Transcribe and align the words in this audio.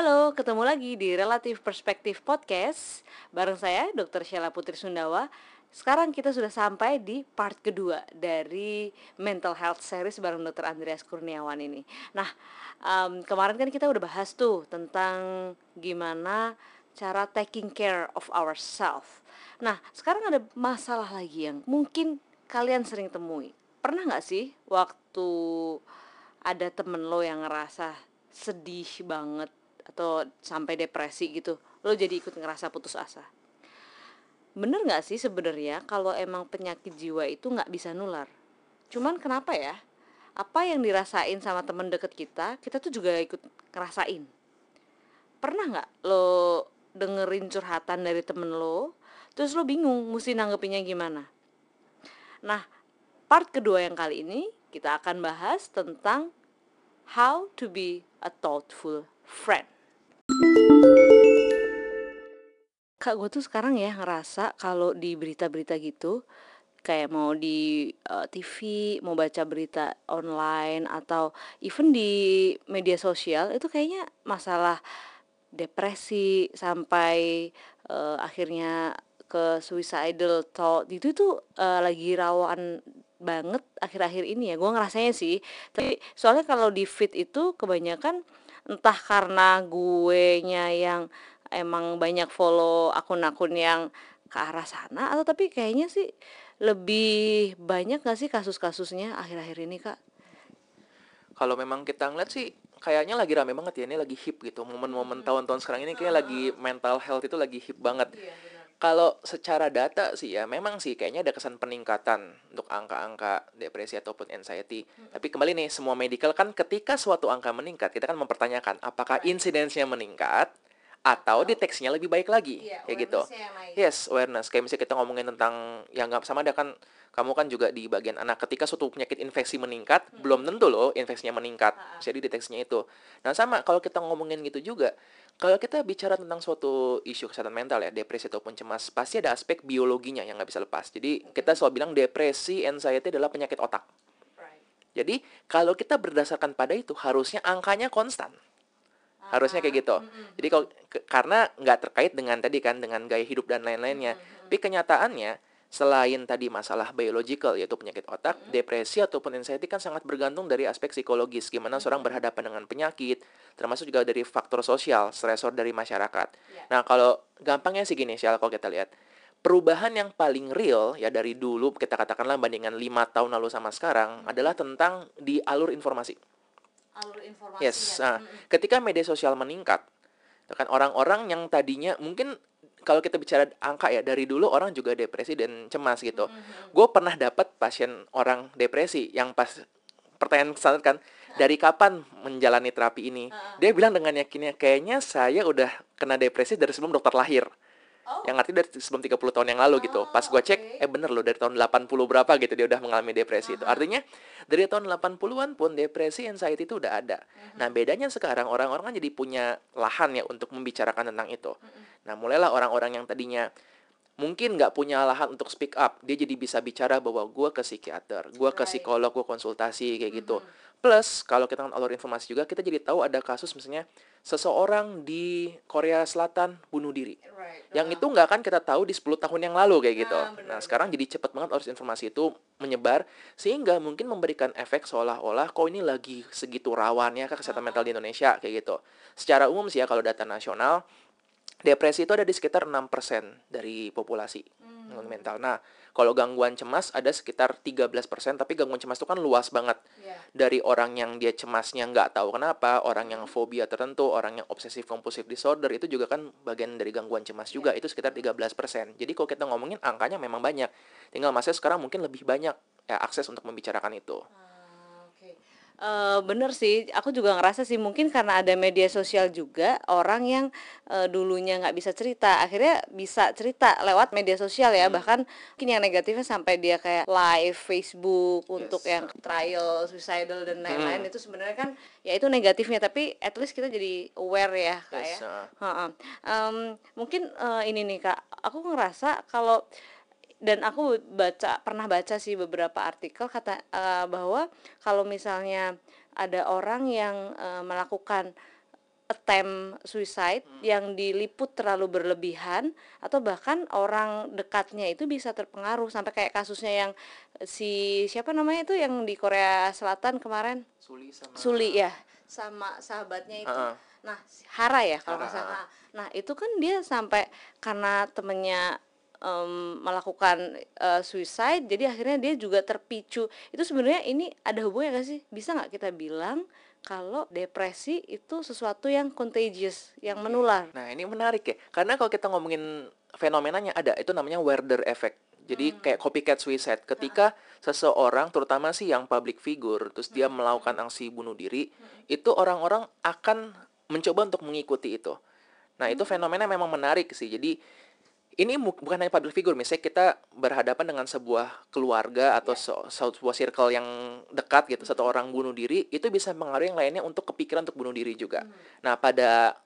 Halo, 0.00 0.32
ketemu 0.32 0.64
lagi 0.64 0.96
di 0.96 1.12
Relatif 1.12 1.60
Perspektif 1.60 2.24
Podcast 2.24 3.04
Bareng 3.36 3.60
saya, 3.60 3.92
Dr. 3.92 4.24
Sheila 4.24 4.48
Putri 4.48 4.72
Sundawa 4.72 5.28
Sekarang 5.68 6.08
kita 6.08 6.32
sudah 6.32 6.48
sampai 6.48 6.96
di 6.96 7.20
part 7.36 7.60
kedua 7.60 8.00
dari 8.08 8.88
Mental 9.20 9.52
Health 9.52 9.84
Series 9.84 10.16
bareng 10.16 10.40
Dr. 10.40 10.72
Andreas 10.72 11.04
Kurniawan 11.04 11.60
ini 11.60 11.84
Nah, 12.16 12.24
um, 12.80 13.20
kemarin 13.20 13.60
kan 13.60 13.68
kita 13.68 13.92
udah 13.92 14.00
bahas 14.00 14.32
tuh 14.32 14.64
tentang 14.72 15.52
gimana 15.76 16.56
cara 16.96 17.28
taking 17.28 17.68
care 17.68 18.08
of 18.16 18.24
ourselves 18.32 19.20
Nah, 19.60 19.84
sekarang 19.92 20.32
ada 20.32 20.40
masalah 20.56 21.12
lagi 21.12 21.52
yang 21.52 21.60
mungkin 21.68 22.24
kalian 22.48 22.88
sering 22.88 23.12
temui 23.12 23.52
Pernah 23.84 24.08
nggak 24.08 24.24
sih 24.24 24.48
waktu 24.64 25.28
ada 26.40 26.72
temen 26.72 27.04
lo 27.04 27.20
yang 27.20 27.44
ngerasa 27.44 27.92
sedih 28.32 29.04
banget 29.04 29.59
atau 29.84 30.26
sampai 30.40 30.76
depresi 30.76 31.32
gitu 31.32 31.56
lo 31.80 31.96
jadi 31.96 32.20
ikut 32.20 32.36
ngerasa 32.36 32.68
putus 32.68 32.96
asa. 32.96 33.24
Bener 34.52 34.82
nggak 34.84 35.06
sih 35.06 35.16
sebenarnya 35.16 35.86
kalau 35.86 36.12
emang 36.12 36.44
penyakit 36.50 36.92
jiwa 36.98 37.24
itu 37.24 37.48
nggak 37.48 37.70
bisa 37.70 37.96
nular? 37.96 38.28
Cuman 38.92 39.16
kenapa 39.16 39.56
ya? 39.56 39.78
Apa 40.36 40.66
yang 40.68 40.82
dirasain 40.84 41.38
sama 41.40 41.64
temen 41.64 41.88
deket 41.88 42.12
kita 42.12 42.60
kita 42.60 42.82
tuh 42.82 42.92
juga 42.92 43.16
ikut 43.16 43.40
ngerasain. 43.72 44.26
Pernah 45.40 45.64
nggak 45.72 45.88
lo 46.04 46.68
dengerin 46.92 47.46
curhatan 47.48 48.02
dari 48.02 48.20
temen 48.26 48.50
lo 48.50 48.98
terus 49.32 49.54
lo 49.54 49.62
bingung 49.62 50.10
mesti 50.10 50.36
nanggepinnya 50.36 50.82
gimana? 50.84 51.24
Nah 52.44 52.62
part 53.30 53.48
kedua 53.48 53.86
yang 53.86 53.94
kali 53.96 54.26
ini 54.26 54.50
kita 54.74 54.98
akan 55.02 55.22
bahas 55.22 55.70
tentang 55.70 56.34
how 57.18 57.50
to 57.58 57.66
be 57.66 58.06
a 58.22 58.30
thoughtful 58.30 59.09
friend. 59.30 59.66
Kak 63.00 63.16
gue 63.16 63.28
tuh 63.32 63.40
sekarang 63.40 63.78
ya 63.78 63.94
ngerasa 63.96 64.58
kalau 64.58 64.92
di 64.92 65.16
berita-berita 65.16 65.78
gitu 65.80 66.26
kayak 66.80 67.08
mau 67.12 67.32
di 67.36 67.92
uh, 68.08 68.24
eh, 68.24 68.26
TV, 68.28 68.54
mau 69.04 69.12
baca 69.12 69.44
berita 69.44 69.92
online 70.08 70.88
atau 70.88 71.32
even 71.60 71.92
di 71.92 72.52
media 72.68 72.96
sosial 72.96 73.52
itu 73.52 73.68
kayaknya 73.68 74.08
masalah 74.24 74.80
depresi 75.52 76.48
sampai 76.56 77.48
uh, 77.92 78.16
akhirnya 78.20 78.96
ke 79.30 79.62
suicidal 79.62 80.42
thought 80.50 80.90
itu 80.90 81.14
tuh 81.14 81.44
uh, 81.60 81.80
lagi 81.84 82.16
rawan 82.16 82.82
banget 83.20 83.60
akhir-akhir 83.78 84.24
ini 84.24 84.52
ya. 84.52 84.56
Gue 84.56 84.72
ngerasanya 84.72 85.12
sih 85.12 85.38
tapi 85.76 86.00
soalnya 86.16 86.48
kalau 86.48 86.72
di 86.72 86.88
feed 86.88 87.12
itu 87.12 87.52
kebanyakan 87.60 88.24
entah 88.70 88.94
karena 88.94 89.58
gue 89.66 90.46
nya 90.46 90.70
yang 90.70 91.10
emang 91.50 91.98
banyak 91.98 92.30
follow 92.30 92.94
akun-akun 92.94 93.52
yang 93.58 93.80
ke 94.30 94.38
arah 94.38 94.62
sana 94.62 95.10
atau 95.10 95.26
tapi 95.26 95.50
kayaknya 95.50 95.90
sih 95.90 96.06
lebih 96.62 97.58
banyak 97.58 97.98
gak 97.98 98.14
sih 98.14 98.30
kasus-kasusnya 98.30 99.18
akhir-akhir 99.18 99.58
ini 99.66 99.82
kak? 99.82 99.98
Kalau 101.34 101.58
memang 101.58 101.82
kita 101.82 102.14
ngeliat 102.14 102.30
sih 102.30 102.54
kayaknya 102.78 103.18
lagi 103.18 103.32
rame 103.34 103.52
banget 103.52 103.82
ya 103.82 103.84
ini 103.90 103.96
lagi 103.98 104.16
hip 104.16 104.40
gitu 104.40 104.62
momen-momen 104.64 105.20
hmm. 105.20 105.26
tahun-tahun 105.26 105.60
sekarang 105.60 105.84
ini 105.84 105.92
kayak 105.98 106.24
lagi 106.24 106.54
mental 106.56 107.02
health 107.02 107.26
itu 107.26 107.34
lagi 107.34 107.58
hip 107.58 107.76
banget. 107.76 108.14
Iya, 108.14 108.34
Kalau 108.80 109.20
secara 109.20 109.68
data 109.68 110.16
sih 110.16 110.32
ya 110.32 110.48
memang 110.48 110.80
sih 110.80 110.96
kayaknya 110.96 111.20
ada 111.20 111.36
kesan 111.36 111.60
peningkatan 111.60 112.32
untuk 112.48 112.64
angka-angka 112.72 113.44
depresi 113.52 114.00
ataupun 114.00 114.32
anxiety. 114.32 114.88
Hmm. 114.88 115.12
Tapi 115.12 115.28
kembali 115.28 115.52
nih 115.52 115.68
semua 115.68 115.92
medical 115.92 116.32
kan 116.32 116.56
ketika 116.56 116.96
suatu 116.96 117.28
angka 117.28 117.52
meningkat 117.52 117.92
kita 117.92 118.08
kan 118.08 118.16
mempertanyakan 118.16 118.80
apakah 118.80 119.20
insidensnya 119.28 119.84
meningkat 119.84 120.48
atau 121.00 121.48
deteksinya 121.48 121.96
lebih 121.96 122.12
baik 122.12 122.28
lagi 122.28 122.60
yeah, 122.60 122.84
kayak 122.84 123.08
gitu 123.08 123.20
yes 123.72 124.12
awareness 124.12 124.52
kayak 124.52 124.68
misalnya 124.68 124.84
kita 124.84 124.94
ngomongin 125.00 125.26
tentang 125.32 125.80
yang 125.96 126.12
nggak 126.12 126.28
sama 126.28 126.44
ada 126.44 126.52
kan 126.52 126.76
kamu 127.10 127.32
kan 127.32 127.46
juga 127.48 127.72
di 127.72 127.88
bagian 127.88 128.20
anak 128.20 128.36
ketika 128.44 128.68
suatu 128.68 128.92
penyakit 128.92 129.16
infeksi 129.16 129.56
meningkat 129.56 130.04
hmm. 130.12 130.20
belum 130.20 130.44
tentu 130.44 130.68
loh 130.68 130.92
infeksinya 130.92 131.40
meningkat 131.40 131.72
ha. 131.72 131.96
jadi 132.04 132.20
deteksinya 132.20 132.60
itu 132.60 132.84
nah 133.24 133.32
sama 133.32 133.64
kalau 133.64 133.80
kita 133.80 133.96
ngomongin 133.96 134.44
gitu 134.44 134.60
juga 134.60 134.92
kalau 135.40 135.56
kita 135.56 135.80
bicara 135.88 136.20
tentang 136.20 136.44
suatu 136.44 137.00
isu 137.08 137.32
kesehatan 137.32 137.56
mental 137.56 137.80
ya 137.80 137.88
depresi 137.88 138.28
ataupun 138.28 138.52
cemas 138.52 138.92
pasti 138.92 139.24
ada 139.24 139.32
aspek 139.32 139.64
biologinya 139.64 140.20
yang 140.20 140.36
nggak 140.36 140.52
bisa 140.52 140.60
lepas 140.60 140.92
jadi 140.92 141.24
okay. 141.24 141.40
kita 141.40 141.56
selalu 141.56 141.72
bilang 141.80 141.90
depresi 141.96 142.68
anxiety 142.68 143.08
adalah 143.08 143.32
penyakit 143.32 143.56
otak 143.56 143.88
right. 144.36 144.60
jadi 144.92 145.16
kalau 145.48 145.72
kita 145.72 145.96
berdasarkan 145.96 146.52
pada 146.52 146.76
itu 146.76 146.92
harusnya 146.92 147.40
angkanya 147.40 147.88
konstan 147.88 148.28
harusnya 149.30 149.62
kayak 149.62 149.86
gitu 149.86 149.96
mm-hmm. 150.02 150.26
jadi 150.36 150.48
kalau 150.50 150.66
karena 151.06 151.38
nggak 151.56 151.78
terkait 151.88 152.12
dengan 152.12 152.36
tadi 152.42 152.58
kan 152.58 152.82
dengan 152.82 153.06
gaya 153.06 153.22
hidup 153.22 153.46
dan 153.46 153.62
lain-lainnya 153.62 154.18
mm-hmm. 154.18 154.50
tapi 154.50 154.56
kenyataannya 154.58 155.32
selain 155.70 156.26
tadi 156.26 156.50
masalah 156.50 156.90
biological 156.90 157.54
yaitu 157.54 157.78
penyakit 157.78 158.02
otak 158.10 158.34
mm-hmm. 158.34 158.50
depresi 158.50 158.98
ataupun 158.98 159.38
anxiety 159.38 159.70
kan 159.70 159.78
sangat 159.78 160.02
bergantung 160.02 160.50
dari 160.50 160.66
aspek 160.66 160.90
psikologis 160.90 161.46
gimana 161.46 161.78
mm-hmm. 161.78 161.82
seorang 161.86 162.02
berhadapan 162.02 162.42
dengan 162.50 162.64
penyakit 162.66 163.22
termasuk 163.54 163.86
juga 163.86 164.02
dari 164.02 164.26
faktor 164.26 164.66
sosial 164.66 165.14
stresor 165.14 165.54
dari 165.54 165.70
masyarakat 165.70 166.28
yeah. 166.50 166.66
nah 166.74 166.82
kalau 166.82 167.22
gampangnya 167.38 167.86
sih 167.86 167.94
gini 167.94 168.18
sih 168.18 168.26
kalau 168.26 168.50
kita 168.50 168.66
lihat 168.66 168.90
perubahan 169.40 169.94
yang 169.94 170.10
paling 170.10 170.50
real 170.50 170.98
ya 170.98 171.08
dari 171.08 171.38
dulu 171.38 171.70
kita 171.78 171.94
katakanlah 171.94 172.34
bandingan 172.34 172.74
lima 172.74 173.06
tahun 173.06 173.30
lalu 173.38 173.46
sama 173.46 173.70
sekarang 173.70 174.26
mm-hmm. 174.26 174.30
adalah 174.34 174.58
tentang 174.58 175.06
di 175.22 175.38
alur 175.46 175.70
informasi 175.70 176.18
alur 176.98 177.20
informasi 177.22 177.62
yes 177.62 177.98
nah, 178.02 178.18
hmm. 178.18 178.50
ketika 178.50 178.82
media 178.82 179.04
sosial 179.06 179.38
meningkat 179.38 179.82
kan 180.50 180.66
orang-orang 180.66 181.30
yang 181.30 181.46
tadinya 181.46 181.94
mungkin 182.02 182.34
kalau 182.82 182.98
kita 182.98 183.20
bicara 183.20 183.46
angka 183.62 183.92
ya 183.92 184.02
dari 184.02 184.26
dulu 184.26 184.50
orang 184.50 184.74
juga 184.74 184.96
depresi 184.98 185.38
dan 185.38 185.70
cemas 185.70 186.02
gitu 186.02 186.26
hmm. 186.26 186.74
gue 186.74 186.86
pernah 186.90 187.14
dapat 187.14 187.54
pasien 187.60 188.08
orang 188.16 188.50
depresi 188.58 189.12
yang 189.14 189.30
pas 189.36 189.62
pertanyaan 190.20 190.52
standar 190.58 190.82
kan 190.82 190.96
dari 191.38 191.54
kapan 191.54 192.02
menjalani 192.26 192.74
terapi 192.74 193.08
ini 193.08 193.30
uh. 193.30 193.56
dia 193.62 193.70
bilang 193.70 193.94
dengan 193.94 194.18
yakinnya 194.18 194.58
kayaknya 194.58 194.98
saya 194.98 195.46
udah 195.46 195.70
kena 195.94 196.18
depresi 196.18 196.58
dari 196.58 196.74
sebelum 196.74 196.92
dokter 196.92 197.14
lahir 197.14 197.46
Oh. 198.10 198.26
Yang 198.26 198.36
arti 198.42 198.50
dari 198.50 198.68
sebelum 198.74 199.02
30 199.06 199.22
tahun 199.30 199.46
yang 199.54 199.60
lalu 199.62 199.86
gitu. 199.86 200.02
Pas 200.10 200.26
gue 200.26 200.42
cek, 200.42 200.58
okay. 200.58 200.82
eh 200.82 200.90
bener 200.90 201.14
loh 201.14 201.22
dari 201.22 201.38
tahun 201.38 201.54
80 201.54 201.86
berapa 201.86 202.32
gitu 202.42 202.52
dia 202.58 202.66
udah 202.66 202.80
mengalami 202.82 203.14
depresi 203.14 203.54
uh 203.54 203.54
-huh. 203.54 203.58
itu. 203.62 203.64
Artinya 203.70 204.00
dari 204.50 204.66
tahun 204.66 204.84
80-an 204.90 205.50
pun 205.54 205.70
depresi 205.78 206.26
anxiety 206.26 206.66
itu 206.66 206.82
udah 206.82 206.98
ada. 206.98 207.22
Uh 207.22 207.22
-huh. 207.22 207.56
Nah, 207.62 207.68
bedanya 207.70 208.10
sekarang 208.10 208.50
orang-orang 208.50 208.90
kan 208.90 208.94
jadi 208.98 209.08
punya 209.14 209.44
lahan 209.78 210.18
ya 210.18 210.26
untuk 210.26 210.50
membicarakan 210.50 211.14
tentang 211.14 211.30
itu. 211.30 211.54
Uh 211.54 211.62
-huh. 211.62 212.10
Nah, 212.10 212.14
mulailah 212.18 212.50
orang-orang 212.50 212.98
yang 212.98 213.04
tadinya 213.06 213.46
mungkin 214.20 214.60
nggak 214.60 214.76
punya 214.76 215.08
lahan 215.08 215.32
untuk 215.32 215.48
speak 215.48 215.72
up 215.80 215.96
dia 216.04 216.12
jadi 216.12 216.36
bisa 216.36 216.60
bicara 216.60 217.00
bahwa 217.00 217.24
gue 217.24 217.48
ke 217.56 217.64
psikiater 217.64 218.28
gue 218.28 218.50
ke 218.52 218.64
psikolog 218.68 219.08
gue 219.08 219.24
konsultasi 219.24 219.96
kayak 219.96 220.20
gitu 220.20 220.38
mm 220.38 220.44
-hmm. 220.44 220.78
plus 220.84 221.24
kalau 221.24 221.48
kita 221.48 221.64
alur 221.72 221.88
informasi 221.88 222.36
juga 222.36 222.44
kita 222.44 222.60
jadi 222.60 222.84
tahu 222.84 223.00
ada 223.00 223.24
kasus 223.24 223.56
misalnya 223.56 223.88
seseorang 224.20 225.00
di 225.08 225.48
Korea 225.64 226.04
Selatan 226.04 226.60
bunuh 226.68 226.92
diri 226.92 227.16
right. 227.32 227.72
yang 227.72 227.88
uh. 227.88 227.96
itu 227.96 228.04
nggak 228.04 228.28
akan 228.28 228.40
kita 228.44 228.60
tahu 228.60 228.84
di 228.84 228.92
10 228.92 229.16
tahun 229.16 229.40
yang 229.48 229.54
lalu 229.56 229.88
kayak 229.88 229.96
gitu 230.04 230.20
nah, 230.20 230.36
bener, 230.36 230.48
nah 230.52 230.58
sekarang 230.60 230.92
jadi 230.92 231.16
cepat 231.16 231.32
banget 231.32 231.48
alur 231.56 231.64
informasi 231.64 232.12
itu 232.12 232.24
menyebar 232.60 233.08
sehingga 233.40 233.80
mungkin 233.80 234.04
memberikan 234.12 234.52
efek 234.52 234.84
seolah-olah 234.84 235.48
kok 235.56 235.64
ini 235.72 235.80
lagi 235.80 236.20
segitu 236.28 236.76
rawannya 236.76 237.24
ke 237.24 237.40
kesehatan 237.40 237.64
uh. 237.64 237.66
mental 237.72 237.82
di 237.88 237.96
Indonesia 237.96 238.36
kayak 238.36 238.60
gitu 238.60 238.76
secara 239.16 239.48
umum 239.48 239.72
sih 239.72 239.80
ya 239.80 239.88
kalau 239.88 240.04
data 240.04 240.28
nasional 240.28 240.84
depresi 241.60 242.06
itu 242.08 242.12
ada 242.14 242.24
di 242.24 242.32
sekitar 242.32 242.64
6% 242.64 243.50
dari 243.50 243.92
populasi 243.92 244.40
hmm. 244.40 245.06
mental. 245.06 245.36
Nah, 245.42 245.60
kalau 245.90 246.14
gangguan 246.14 246.54
cemas 246.54 246.94
ada 246.94 247.10
sekitar 247.10 247.58
13%, 247.66 248.38
tapi 248.38 248.54
gangguan 248.54 248.78
cemas 248.78 248.96
itu 248.96 249.06
kan 249.10 249.18
luas 249.18 249.50
banget. 249.50 249.76
Yeah. 250.00 250.18
Dari 250.30 250.58
orang 250.62 250.94
yang 250.94 251.18
dia 251.18 251.34
cemasnya 251.34 251.90
nggak 251.90 252.14
tahu 252.14 252.38
kenapa, 252.38 252.86
orang 252.86 253.10
yang 253.10 253.22
fobia 253.26 253.66
tertentu, 253.66 254.06
orang 254.06 254.42
yang 254.42 254.46
obsesif 254.48 254.86
kompulsif 254.86 255.26
disorder 255.26 255.68
itu 255.74 255.90
juga 255.90 256.06
kan 256.06 256.30
bagian 256.46 256.78
dari 256.78 256.94
gangguan 256.94 257.26
cemas 257.26 257.50
juga, 257.50 257.74
yeah. 257.74 257.82
itu 257.82 257.90
sekitar 257.90 258.14
13%. 258.14 258.96
Jadi 258.96 259.12
kalau 259.12 259.28
kita 259.28 259.44
ngomongin 259.50 259.82
angkanya 259.82 260.16
memang 260.16 260.38
banyak. 260.38 260.70
Tinggal 261.10 261.34
masnya 261.34 261.58
sekarang 261.58 261.82
mungkin 261.82 262.06
lebih 262.06 262.22
banyak 262.22 262.54
ya, 262.86 262.96
akses 263.02 263.26
untuk 263.26 263.42
membicarakan 263.42 263.98
itu. 263.98 264.22
Hmm. 264.22 264.49
Uh, 265.80 266.20
bener 266.28 266.52
sih, 266.52 266.84
aku 266.92 267.08
juga 267.08 267.32
ngerasa 267.40 267.64
sih 267.64 267.80
mungkin 267.80 268.12
karena 268.12 268.44
ada 268.44 268.52
media 268.52 268.84
sosial 268.92 269.32
juga 269.32 269.80
orang 269.88 270.28
yang 270.28 270.46
uh, 270.92 271.08
dulunya 271.08 271.56
nggak 271.56 271.72
bisa 271.72 271.96
cerita, 271.96 272.44
akhirnya 272.44 272.84
bisa 272.92 273.32
cerita 273.32 273.80
lewat 273.80 274.12
media 274.12 274.36
sosial 274.36 274.76
ya. 274.76 274.92
Hmm. 274.92 275.00
Bahkan 275.00 275.18
mungkin 275.24 275.68
yang 275.72 275.80
negatifnya 275.80 276.20
sampai 276.20 276.60
dia 276.60 276.76
kayak 276.76 277.08
live 277.08 277.56
Facebook 277.56 278.44
yes. 278.44 278.52
untuk 278.52 278.82
yang 278.84 279.08
trial, 279.24 279.88
suicidal 279.88 280.44
dan 280.44 280.60
lain-lain 280.60 281.00
hmm. 281.00 281.08
itu 281.08 281.16
sebenarnya 281.16 281.56
kan 281.56 281.68
ya 282.04 282.12
itu 282.12 282.28
negatifnya. 282.28 282.76
Tapi 282.76 283.16
at 283.16 283.32
least 283.40 283.56
kita 283.56 283.72
jadi 283.72 284.12
aware 284.20 284.52
ya 284.60 284.76
kayak. 284.92 285.16
Yes, 285.16 285.24
uh. 285.24 285.88
um, 286.28 286.76
mungkin 286.92 287.24
uh, 287.40 287.64
ini 287.64 287.88
nih 287.88 288.04
kak, 288.04 288.20
aku 288.44 288.60
ngerasa 288.68 289.24
kalau 289.32 289.64
dan 290.40 290.64
aku 290.64 290.96
baca 291.04 291.60
pernah 291.60 291.84
baca 291.84 292.16
sih 292.16 292.32
beberapa 292.32 292.80
artikel 292.80 293.28
kata 293.28 293.60
uh, 293.70 294.08
bahwa 294.08 294.48
kalau 294.80 295.04
misalnya 295.04 295.76
ada 296.16 296.48
orang 296.48 296.88
yang 296.88 297.36
uh, 297.36 297.60
melakukan 297.60 298.32
attempt 299.10 299.82
suicide 299.82 300.46
yang 300.62 300.94
diliput 300.94 301.58
terlalu 301.58 301.90
berlebihan 301.90 302.70
atau 303.02 303.18
bahkan 303.18 303.66
orang 303.74 304.30
dekatnya 304.38 304.86
itu 304.86 305.10
bisa 305.10 305.34
terpengaruh. 305.34 305.90
Sampai 305.90 306.14
kayak 306.14 306.32
kasusnya 306.32 306.86
yang 306.86 306.90
si 307.42 308.06
siapa 308.06 308.30
namanya 308.30 308.70
itu 308.70 308.78
yang 308.78 309.02
di 309.02 309.18
Korea 309.18 309.74
Selatan 309.74 310.22
kemarin? 310.22 310.62
Suli 310.78 311.10
sama 311.10 311.34
Suli 311.34 311.74
ya. 311.74 311.90
Sama 312.30 312.78
sahabatnya 312.78 313.38
itu. 313.42 313.50
Heeh. 313.50 313.74
nah 314.00 314.16
Hara 314.56 314.80
ya 314.80 314.96
kalau 315.04 315.20
nggak 315.20 315.28
salah. 315.28 315.68
nah 315.92 316.08
itu 316.16 316.32
kan 316.32 316.48
dia 316.56 316.80
sampai 316.80 317.28
karena 317.60 318.08
temennya 318.08 318.80
em, 319.20 319.80
melakukan 319.84 320.56
eh, 320.60 321.02
suicide 321.04 321.68
jadi 321.68 321.92
akhirnya 321.92 322.18
dia 322.18 322.34
juga 322.36 322.64
terpicu 322.64 323.28
itu 323.52 323.62
sebenarnya 323.62 324.04
ini 324.08 324.32
ada 324.44 324.64
hubungannya 324.64 325.00
gak 325.00 325.06
sih 325.06 325.20
bisa 325.28 325.52
nggak 325.54 325.70
kita 325.76 325.88
bilang 325.92 326.44
kalau 326.80 327.28
depresi 327.28 328.00
itu 328.08 328.40
sesuatu 328.40 328.88
yang 328.88 329.12
contagious 329.12 329.92
yang 330.00 330.24
menular 330.24 330.72
Nah, 330.72 330.88
ini 330.88 331.04
menarik 331.04 331.44
ya. 331.44 331.56
Karena 331.68 332.00
kalau 332.00 332.08
kita 332.08 332.32
ngomongin 332.32 332.88
fenomenanya 333.20 333.76
ada, 333.76 333.92
itu 334.00 334.16
namanya 334.16 334.40
Werder 334.40 334.80
effect. 334.88 335.20
Jadi 335.44 335.76
kayak 335.82 335.98
copycat 335.98 336.38
suicide. 336.38 336.82
Ketika 336.86 337.34
seseorang, 337.58 338.30
terutama 338.30 338.70
sih 338.70 338.88
yang 338.88 339.10
public 339.10 339.42
figure, 339.42 339.90
terus 339.90 340.08
dia 340.08 340.30
melakukan 340.30 340.78
aksi 340.78 341.10
bunuh 341.10 341.34
diri, 341.34 341.68
itu 342.06 342.30
orang-orang 342.30 342.86
akan 343.02 343.50
mencoba 343.90 344.30
untuk 344.30 344.46
mengikuti 344.46 344.94
itu. 344.94 345.18
Nah, 345.82 345.90
itu 345.90 346.06
fenomena 346.06 346.46
memang 346.46 346.70
menarik 346.70 347.10
sih. 347.10 347.26
Jadi 347.26 347.58
ini 348.38 348.54
bu- 348.54 348.78
bukan 348.78 349.02
hanya 349.02 349.10
public 349.10 349.34
figure, 349.34 349.58
misalnya 349.58 349.82
kita 349.82 350.06
berhadapan 350.34 350.94
dengan 350.94 351.06
sebuah 351.06 351.70
keluarga 351.74 352.38
atau 352.38 352.54
se- 352.54 352.86
sebuah 352.90 353.34
circle 353.34 353.74
yang 353.74 353.86
dekat 354.30 354.70
gitu, 354.70 354.86
satu 354.86 355.02
orang 355.02 355.34
bunuh 355.34 355.50
diri, 355.50 355.90
itu 355.90 356.06
bisa 356.14 356.30
mengaruhi 356.30 356.70
yang 356.70 356.78
lainnya 356.78 357.02
untuk 357.02 357.26
kepikiran 357.34 357.66
untuk 357.66 357.74
bunuh 357.74 357.90
diri 357.90 358.14
juga. 358.14 358.46
Nah, 358.86 358.94
pada 358.94 359.58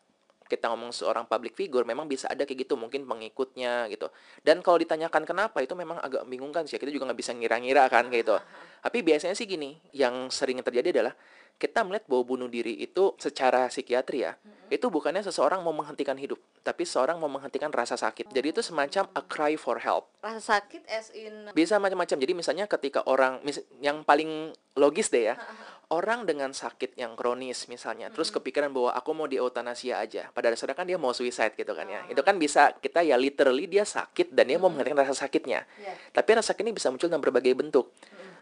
kita 0.44 0.69
ngomong 0.70 0.93
seorang 0.93 1.25
public 1.25 1.56
figure 1.56 1.82
memang 1.82 2.05
bisa 2.05 2.29
ada 2.29 2.44
kayak 2.44 2.69
gitu 2.69 2.76
mungkin 2.76 3.08
pengikutnya 3.08 3.88
gitu. 3.88 4.12
Dan 4.44 4.61
kalau 4.61 4.76
ditanyakan 4.76 5.25
kenapa 5.25 5.64
itu 5.64 5.73
memang 5.73 5.99
agak 5.99 6.23
membingungkan 6.29 6.69
sih 6.69 6.76
kita 6.76 6.93
juga 6.93 7.11
nggak 7.11 7.20
bisa 7.20 7.32
ngira-ngira 7.32 7.88
kan 7.88 8.08
kayak 8.12 8.23
gitu. 8.29 8.37
Tapi 8.85 8.99
biasanya 9.00 9.35
sih 9.35 9.49
gini 9.49 9.76
yang 9.96 10.29
sering 10.29 10.61
terjadi 10.61 11.00
adalah 11.00 11.14
kita 11.55 11.87
melihat 11.87 12.05
bahwa 12.11 12.23
bunuh 12.26 12.49
diri 12.50 12.75
itu 12.76 13.14
secara 13.14 13.70
psikiatri 13.70 14.26
ya 14.26 14.35
itu 14.67 14.91
bukannya 14.91 15.23
seseorang 15.23 15.62
mau 15.62 15.70
menghentikan 15.70 16.19
hidup 16.19 16.41
tapi 16.64 16.82
seseorang 16.82 17.20
mau 17.20 17.29
menghentikan 17.29 17.69
rasa 17.70 17.94
sakit. 17.94 18.32
Jadi 18.32 18.56
itu 18.56 18.64
semacam 18.64 19.05
a 19.12 19.23
cry 19.23 19.55
for 19.55 19.76
help. 19.79 20.08
Rasa 20.19 20.58
sakit 20.58 20.82
as 20.88 21.12
in 21.12 21.52
bisa 21.52 21.76
macam-macam. 21.76 22.17
Jadi 22.17 22.32
misalnya 22.32 22.64
ketika 22.64 23.05
orang 23.05 23.38
mis- 23.44 23.62
yang 23.79 24.00
paling 24.02 24.50
logis 24.75 25.12
deh 25.12 25.31
ya 25.31 25.38
orang 25.94 26.26
dengan 26.26 26.50
sakit 26.50 26.99
yang 26.99 27.14
kronis 27.14 27.70
misalnya 27.70 28.11
terus 28.11 28.35
kepikiran 28.35 28.75
bahwa 28.75 28.91
aku 28.91 29.11
mau 29.14 29.31
diotanasia 29.31 30.02
aja. 30.02 30.26
Pada 30.35 30.50
dasarnya 30.50 30.75
kan 30.75 30.87
dia 30.91 30.99
mau 30.99 31.14
suicide 31.14 31.55
gitu 31.55 31.70
kan 31.70 31.87
ya. 31.87 32.02
Itu 32.11 32.26
kan 32.26 32.35
bisa 32.35 32.75
kita 32.82 33.06
ya 33.06 33.14
literally 33.14 33.70
dia 33.70 33.87
sakit 33.87 34.35
dan 34.35 34.50
dia 34.50 34.58
mau 34.58 34.67
menghentikan 34.69 35.06
rasa 35.06 35.14
sakitnya. 35.14 35.62
Iya. 35.79 35.94
tapi 36.11 36.35
rasa 36.35 36.50
sakit 36.50 36.67
ini 36.67 36.75
bisa 36.75 36.91
muncul 36.91 37.06
dalam 37.06 37.23
berbagai 37.23 37.55
bentuk. 37.55 37.94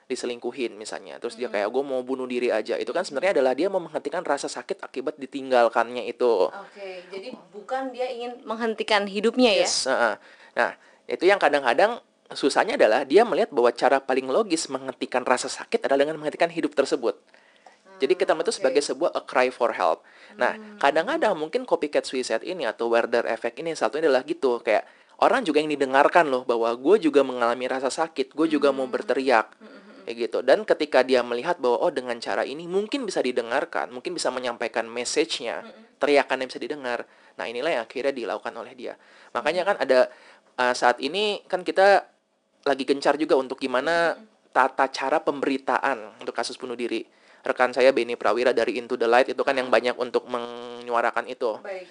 Diselingkuhin 0.09 0.75
misalnya 0.75 1.21
terus 1.21 1.37
dia 1.37 1.53
kayak 1.53 1.69
gue 1.69 1.83
mau 1.85 2.01
bunuh 2.01 2.25
diri 2.25 2.49
aja. 2.49 2.81
Itu 2.81 2.97
kan 2.97 3.05
sebenarnya 3.05 3.39
adalah 3.39 3.53
dia 3.53 3.69
mau 3.69 3.79
menghentikan 3.85 4.25
rasa 4.25 4.49
sakit 4.49 4.81
akibat 4.81 5.21
ditinggalkannya 5.21 6.09
itu. 6.09 6.49
Oke 6.49 7.05
jadi 7.13 7.37
bukan 7.53 7.93
dia 7.93 8.09
ingin 8.09 8.41
menghentikan 8.49 9.05
hidupnya 9.05 9.53
ya? 9.53 9.69
Yes, 9.69 9.85
heeh. 9.85 10.15
Nah, 10.53 10.71
itu 11.09 11.25
yang 11.29 11.41
kadang-kadang 11.41 12.01
susahnya 12.35 12.75
adalah 12.81 13.05
dia 13.05 13.23
melihat 13.23 13.53
bahwa 13.53 13.71
cara 13.73 14.01
paling 14.01 14.29
logis 14.29 14.67
menghentikan 14.69 15.23
rasa 15.23 15.49
sakit 15.49 15.85
adalah 15.87 16.09
dengan 16.09 16.17
menghentikan 16.21 16.49
hidup 16.49 16.73
tersebut. 16.73 17.17
Jadi 18.03 18.19
kita 18.19 18.35
itu 18.35 18.51
sebagai 18.51 18.83
sebuah 18.83 19.15
a 19.15 19.23
cry 19.23 19.55
for 19.55 19.71
help. 19.71 20.03
Nah, 20.35 20.59
kadang-kadang 20.83 21.39
mungkin 21.39 21.63
copycat 21.63 22.03
suicide 22.03 22.43
ini 22.43 22.67
atau 22.67 22.91
Werder 22.91 23.31
effect 23.31 23.63
ini 23.63 23.79
satunya 23.79 24.11
adalah 24.11 24.27
gitu 24.27 24.59
kayak 24.59 24.83
orang 25.23 25.47
juga 25.47 25.63
yang 25.63 25.71
didengarkan 25.71 26.27
loh 26.27 26.43
bahwa 26.43 26.75
gue 26.75 27.07
juga 27.07 27.23
mengalami 27.23 27.71
rasa 27.71 27.95
sakit, 27.95 28.35
gue 28.35 28.47
juga 28.51 28.75
mau 28.75 28.91
berteriak 28.91 29.55
kayak 30.03 30.17
gitu. 30.19 30.39
Dan 30.43 30.67
ketika 30.67 31.07
dia 31.07 31.23
melihat 31.23 31.63
bahwa 31.63 31.79
oh 31.79 31.93
dengan 31.95 32.19
cara 32.19 32.43
ini 32.43 32.67
mungkin 32.67 33.07
bisa 33.07 33.23
didengarkan, 33.23 33.95
mungkin 33.95 34.19
bisa 34.19 34.35
menyampaikan 34.35 34.91
message-nya, 34.91 35.63
teriakannya 36.03 36.51
bisa 36.51 36.59
didengar. 36.59 37.07
Nah, 37.39 37.47
inilah 37.47 37.71
yang 37.71 37.83
akhirnya 37.87 38.11
dilakukan 38.11 38.51
oleh 38.59 38.75
dia. 38.75 38.99
Makanya 39.31 39.63
kan 39.63 39.77
ada 39.79 40.11
uh, 40.59 40.75
saat 40.75 40.99
ini 40.99 41.47
kan 41.47 41.63
kita 41.63 42.03
lagi 42.67 42.83
gencar 42.83 43.15
juga 43.15 43.39
untuk 43.39 43.63
gimana 43.63 44.19
tata 44.53 44.91
cara 44.91 45.23
pemberitaan 45.23 46.19
untuk 46.19 46.35
kasus 46.35 46.59
bunuh 46.59 46.77
diri. 46.77 47.22
Rekan 47.43 47.75
saya 47.75 47.91
Benny 47.91 48.15
Prawira 48.15 48.55
dari 48.55 48.79
Into 48.79 48.95
the 48.95 49.11
Light 49.11 49.27
itu 49.31 49.43
kan 49.43 49.59
yang 49.59 49.67
banyak 49.67 49.99
untuk 49.99 50.27
menyuarakan 50.31 51.27
itu. 51.27 51.59
baik 51.59 51.91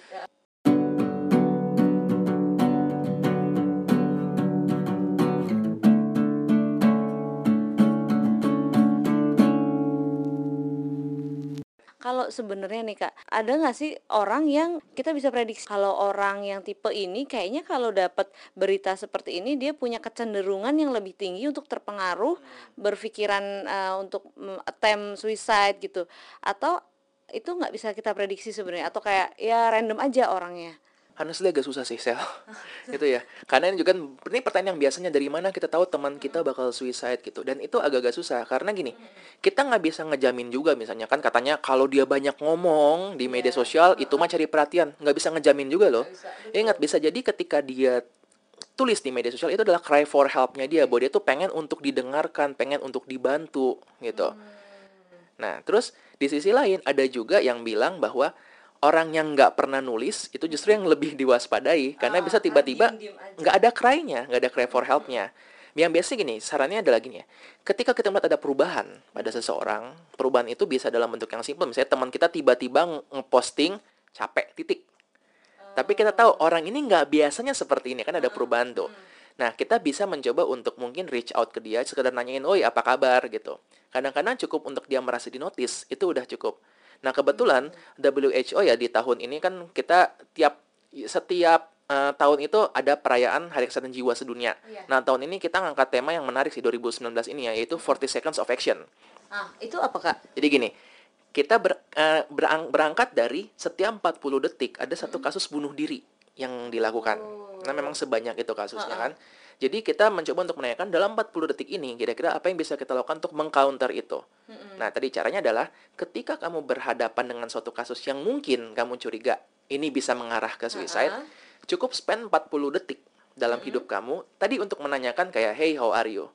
Kalau 12.02 12.26
sebenarnya 12.34 12.82
nih 12.82 12.98
kak, 12.98 13.14
ada 13.30 13.62
nggak 13.62 13.76
sih 13.78 13.94
orang 14.10 14.50
yang 14.50 14.82
kita 14.98 15.14
bisa 15.14 15.30
prediksi? 15.30 15.62
Kalau 15.70 15.94
orang 16.02 16.42
yang 16.42 16.58
tipe 16.66 16.90
ini 16.90 17.30
kayaknya 17.30 17.62
kalau 17.62 17.94
dapat 17.94 18.26
berita 18.58 18.98
seperti 18.98 19.38
ini 19.38 19.54
dia 19.54 19.70
punya 19.70 20.02
kecenderungan 20.02 20.74
yang 20.74 20.90
lebih 20.90 21.14
tinggi 21.14 21.46
untuk 21.46 21.70
terpengaruh 21.70 22.42
berpikiran 22.74 23.44
eh, 23.70 23.94
untuk 24.02 24.34
attempt 24.66 25.22
suicide 25.22 25.78
gitu, 25.78 26.02
atau 26.42 26.82
itu 27.30 27.46
nggak 27.54 27.70
bisa 27.70 27.94
kita 27.94 28.10
prediksi 28.18 28.50
sebenarnya? 28.50 28.90
Atau 28.90 28.98
kayak 28.98 29.38
ya 29.38 29.70
random 29.70 30.02
aja 30.02 30.34
orangnya. 30.34 30.74
Honestly 31.18 31.52
agak 31.52 31.64
susah 31.64 31.84
sih 31.84 32.00
sel. 32.00 32.16
Gitu 32.92 33.04
ya. 33.04 33.20
Karena 33.44 33.68
ini 33.68 33.80
juga 33.80 33.92
ini 33.96 34.40
pertanyaan 34.40 34.74
yang 34.76 34.80
biasanya 34.80 35.10
dari 35.12 35.28
mana 35.28 35.52
kita 35.52 35.68
tahu 35.68 35.84
teman 35.86 36.16
kita 36.16 36.40
bakal 36.40 36.72
suicide 36.72 37.20
gitu. 37.20 37.44
Dan 37.44 37.60
itu 37.60 37.78
agak-agak 37.78 38.16
susah 38.16 38.42
karena 38.48 38.72
gini 38.72 38.96
kita 39.44 39.62
nggak 39.68 39.82
bisa 39.82 40.02
ngejamin 40.08 40.48
juga 40.48 40.74
misalnya 40.74 41.06
kan 41.06 41.20
katanya 41.20 41.60
kalau 41.60 41.86
dia 41.86 42.08
banyak 42.08 42.34
ngomong 42.40 43.20
di 43.20 43.28
media 43.28 43.52
sosial 43.52 43.94
itu 44.00 44.14
mah 44.16 44.28
cari 44.28 44.48
perhatian. 44.48 44.96
Nggak 44.98 45.16
bisa 45.16 45.28
ngejamin 45.30 45.68
juga 45.68 45.86
loh. 45.92 46.06
Ingat 46.50 46.80
bisa 46.80 46.96
jadi 46.96 47.18
ketika 47.20 47.60
dia 47.60 48.02
tulis 48.72 49.04
di 49.04 49.12
media 49.12 49.28
sosial 49.28 49.52
itu 49.52 49.62
adalah 49.62 49.82
cry 49.82 50.08
for 50.08 50.26
helpnya 50.32 50.64
dia 50.64 50.88
bahwa 50.88 51.04
dia 51.04 51.10
tuh 51.12 51.22
pengen 51.22 51.52
untuk 51.52 51.84
didengarkan 51.84 52.56
pengen 52.56 52.80
untuk 52.80 53.04
dibantu 53.04 53.78
gitu. 54.00 54.32
Nah, 55.42 55.58
terus 55.66 55.92
di 56.22 56.30
sisi 56.30 56.54
lain 56.54 56.78
ada 56.86 57.02
juga 57.10 57.42
yang 57.42 57.66
bilang 57.66 57.98
bahwa 57.98 58.30
orang 58.82 59.14
yang 59.14 59.32
nggak 59.38 59.54
pernah 59.54 59.78
nulis 59.78 60.26
itu 60.34 60.50
justru 60.50 60.74
yang 60.74 60.84
lebih 60.84 61.14
diwaspadai 61.14 61.94
karena 61.96 62.18
bisa 62.18 62.42
tiba-tiba 62.42 62.90
nggak 63.38 63.54
ada 63.62 63.70
cry-nya, 63.70 64.26
nggak 64.26 64.40
ada 64.42 64.50
cry 64.50 64.66
for 64.66 64.82
help-nya. 64.84 65.30
Yang 65.72 65.90
biasa 65.96 66.10
gini, 66.20 66.36
sarannya 66.36 66.84
adalah 66.84 67.00
gini 67.00 67.24
ya. 67.24 67.26
Ketika 67.64 67.96
kita 67.96 68.12
melihat 68.12 68.28
ada 68.28 68.36
perubahan 68.36 68.84
pada 69.16 69.32
seseorang, 69.32 69.96
perubahan 70.20 70.44
itu 70.52 70.68
bisa 70.68 70.92
dalam 70.92 71.08
bentuk 71.08 71.32
yang 71.32 71.40
simpel. 71.40 71.64
Misalnya 71.64 71.96
teman 71.96 72.12
kita 72.12 72.28
tiba-tiba 72.28 72.84
nge- 72.84 73.04
ngeposting 73.08 73.80
capek 74.12 74.52
titik. 74.52 74.84
Tapi 75.72 75.96
kita 75.96 76.12
tahu 76.12 76.36
orang 76.44 76.68
ini 76.68 76.84
nggak 76.84 77.08
biasanya 77.08 77.56
seperti 77.56 77.96
ini 77.96 78.04
kan 78.04 78.20
ada 78.20 78.28
perubahan 78.28 78.76
tuh. 78.76 78.92
Nah 79.40 79.56
kita 79.56 79.80
bisa 79.80 80.04
mencoba 80.04 80.44
untuk 80.44 80.76
mungkin 80.76 81.08
reach 81.08 81.32
out 81.32 81.56
ke 81.56 81.64
dia, 81.64 81.80
sekedar 81.88 82.12
nanyain, 82.12 82.44
oi 82.44 82.60
apa 82.60 82.84
kabar 82.84 83.24
gitu. 83.32 83.56
Kadang-kadang 83.88 84.36
cukup 84.44 84.68
untuk 84.68 84.84
dia 84.84 85.00
merasa 85.00 85.32
dinotis 85.32 85.88
itu 85.88 86.04
udah 86.04 86.28
cukup. 86.28 86.60
Nah 87.02 87.10
kebetulan 87.10 87.68
WHO 87.98 88.62
ya 88.62 88.74
di 88.74 88.86
tahun 88.86 89.18
ini 89.20 89.38
kan 89.38 89.68
kita 89.70 90.14
tiap 90.32 90.62
setiap 91.04 91.70
eh, 91.86 92.12
tahun 92.14 92.38
itu 92.40 92.70
ada 92.70 92.94
perayaan 92.94 93.50
Hari 93.50 93.66
Kesehatan 93.66 93.90
Jiwa 93.90 94.14
Sedunia. 94.14 94.54
Iya. 94.64 94.86
Nah 94.86 95.02
tahun 95.02 95.26
ini 95.26 95.36
kita 95.36 95.58
ngangkat 95.58 95.90
tema 95.90 96.14
yang 96.14 96.22
menarik 96.22 96.54
sih 96.54 96.62
2019 96.62 97.10
ini 97.28 97.50
ya, 97.50 97.52
yaitu 97.52 97.76
40 97.76 98.06
Seconds 98.08 98.38
of 98.38 98.48
Action. 98.48 98.78
Ah, 99.28 99.48
itu 99.58 99.76
apa 99.76 99.96
kak? 99.96 100.16
Jadi 100.36 100.46
gini, 100.46 100.68
kita 101.32 101.56
ber- 101.56 101.80
eh, 101.90 102.22
berang- 102.28 102.68
berangkat 102.68 103.16
dari 103.16 103.48
setiap 103.56 103.98
40 103.98 104.38
detik 104.38 104.76
ada 104.76 104.92
satu 104.92 105.18
kasus 105.18 105.48
bunuh 105.48 105.72
diri 105.72 106.04
yang 106.36 106.68
dilakukan. 106.68 107.16
Nah, 107.62 107.72
memang 107.72 107.92
sebanyak 107.92 108.36
itu 108.36 108.52
kasusnya 108.52 108.92
kan. 108.94 109.12
Jadi 109.58 109.84
kita 109.84 110.08
mencoba 110.08 110.48
untuk 110.48 110.58
menanyakan 110.62 110.88
dalam 110.88 111.18
40 111.18 111.50
detik 111.52 111.68
ini 111.68 111.96
kira-kira 111.98 112.36
apa 112.36 112.48
yang 112.48 112.56
bisa 112.56 112.78
kita 112.78 112.96
lakukan 112.96 113.20
untuk 113.20 113.34
mengcounter 113.36 113.90
itu. 113.92 114.20
Nah, 114.78 114.88
tadi 114.92 115.08
caranya 115.12 115.40
adalah 115.42 115.66
ketika 115.98 116.36
kamu 116.40 116.64
berhadapan 116.64 117.24
dengan 117.28 117.46
suatu 117.50 117.72
kasus 117.72 118.00
yang 118.04 118.20
mungkin 118.20 118.72
kamu 118.72 118.98
curiga 118.98 119.40
ini 119.68 119.88
bisa 119.92 120.12
mengarah 120.12 120.52
ke 120.56 120.68
suicide, 120.68 121.12
cukup 121.66 121.92
spend 121.96 122.28
40 122.28 122.76
detik 122.78 123.00
dalam 123.32 123.60
hidup 123.64 123.88
kamu 123.88 124.24
tadi 124.36 124.60
untuk 124.60 124.84
menanyakan 124.84 125.32
kayak 125.32 125.56
hey 125.56 125.76
how 125.76 125.92
are 125.92 126.08
you? 126.08 126.28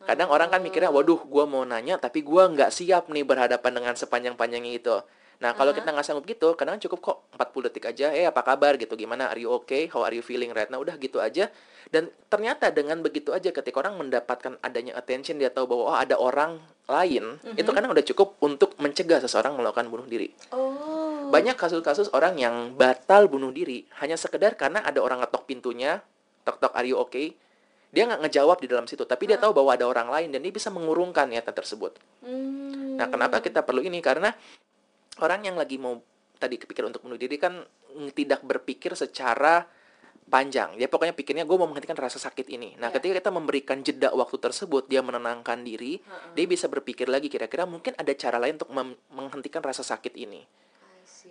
Kadang 0.00 0.32
orang 0.32 0.48
kan 0.48 0.64
mikirnya, 0.64 0.88
waduh, 0.88 1.20
gua 1.28 1.44
mau 1.44 1.60
nanya, 1.60 2.00
tapi 2.00 2.24
gua 2.24 2.48
nggak 2.48 2.72
siap 2.72 3.12
nih 3.12 3.20
berhadapan 3.20 3.72
dengan 3.76 3.92
sepanjang-panjangnya 3.92 4.72
itu. 4.80 4.96
Nah, 5.40 5.56
kalau 5.56 5.72
kita 5.72 5.88
nggak 5.88 6.04
sanggup 6.04 6.28
gitu, 6.28 6.52
kadang 6.52 6.76
cukup 6.76 6.98
kok 7.00 7.18
40 7.32 7.72
detik 7.72 7.88
aja, 7.88 8.12
eh 8.12 8.28
apa 8.28 8.44
kabar 8.44 8.76
gitu, 8.76 8.92
gimana, 8.92 9.32
are 9.32 9.40
you 9.40 9.48
okay, 9.48 9.88
how 9.88 10.04
are 10.04 10.12
you 10.12 10.20
feeling 10.20 10.52
right 10.52 10.68
now, 10.68 10.76
udah 10.76 11.00
gitu 11.00 11.16
aja. 11.16 11.48
Dan 11.88 12.12
ternyata 12.28 12.68
dengan 12.68 13.00
begitu 13.00 13.32
aja, 13.32 13.48
ketika 13.48 13.80
orang 13.80 13.96
mendapatkan 13.96 14.60
adanya 14.60 15.00
attention, 15.00 15.40
dia 15.40 15.48
tahu 15.48 15.64
bahwa 15.64 15.84
oh 15.88 15.96
ada 15.96 16.20
orang 16.20 16.60
lain, 16.84 17.40
itu 17.56 17.70
kadang 17.72 17.88
udah 17.88 18.04
cukup 18.04 18.36
untuk 18.44 18.76
mencegah 18.76 19.24
seseorang 19.24 19.56
melakukan 19.56 19.88
bunuh 19.88 20.04
diri. 20.04 20.28
Oh. 20.52 21.32
Banyak 21.32 21.56
kasus-kasus 21.56 22.12
orang 22.12 22.36
yang 22.36 22.76
batal 22.76 23.24
bunuh 23.32 23.48
diri 23.48 23.88
hanya 24.04 24.20
sekedar 24.20 24.60
karena 24.60 24.84
ada 24.84 25.00
orang 25.00 25.24
ngetok 25.24 25.48
pintunya, 25.48 26.04
tok-tok 26.44 26.76
are 26.76 26.84
you 26.84 27.00
okay? 27.00 27.32
Dia 27.90 28.04
nggak 28.06 28.28
ngejawab 28.28 28.60
di 28.60 28.68
dalam 28.68 28.84
situ, 28.84 29.08
tapi 29.08 29.24
dia 29.24 29.40
tahu 29.40 29.56
bahwa 29.56 29.72
ada 29.72 29.88
orang 29.88 30.12
lain 30.12 30.28
dan 30.36 30.44
dia 30.44 30.52
bisa 30.52 30.68
mengurungkan 30.68 31.32
niatan 31.32 31.56
tersebut. 31.56 31.96
Hmm. 32.20 33.00
Nah, 33.00 33.08
kenapa 33.08 33.40
kita 33.40 33.64
perlu 33.64 33.80
ini? 33.80 34.04
Karena 34.04 34.28
orang 35.20 35.44
yang 35.46 35.56
lagi 35.56 35.76
mau 35.76 36.00
tadi 36.40 36.56
kepikir 36.56 36.88
untuk 36.88 37.04
bunuh 37.04 37.20
diri 37.20 37.36
kan 37.36 37.60
tidak 38.16 38.40
berpikir 38.42 38.96
secara 38.96 39.68
panjang. 40.30 40.78
Dia 40.78 40.86
pokoknya 40.86 41.12
pikirnya 41.12 41.44
gue 41.44 41.56
mau 41.58 41.66
menghentikan 41.66 41.98
rasa 41.98 42.22
sakit 42.22 42.46
ini. 42.48 42.78
Nah, 42.78 42.88
Ya. 42.88 42.96
ketika 42.96 43.18
kita 43.18 43.30
memberikan 43.34 43.82
jeda 43.82 44.14
waktu 44.14 44.38
tersebut, 44.38 44.86
dia 44.86 45.02
menenangkan 45.02 45.66
diri, 45.66 45.98
dia 46.38 46.46
bisa 46.46 46.70
berpikir 46.70 47.10
lagi 47.10 47.26
kira-kira 47.26 47.66
mungkin 47.66 47.98
ada 47.98 48.14
cara 48.14 48.38
lain 48.38 48.56
untuk 48.56 48.70
menghentikan 49.10 49.60
rasa 49.60 49.82
sakit 49.82 50.14
ini. 50.14 50.46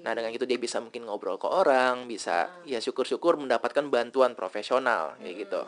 Nah, 0.04 0.12
dengan 0.14 0.30
itu 0.36 0.44
dia 0.46 0.60
bisa 0.60 0.84
mungkin 0.84 1.08
ngobrol 1.08 1.40
ke 1.40 1.48
orang, 1.48 2.06
bisa 2.06 2.52
ya 2.68 2.78
syukur-syukur 2.78 3.40
mendapatkan 3.40 3.88
bantuan 3.88 4.36
profesional 4.36 5.16
kayak 5.18 5.48
gitu. 5.48 5.62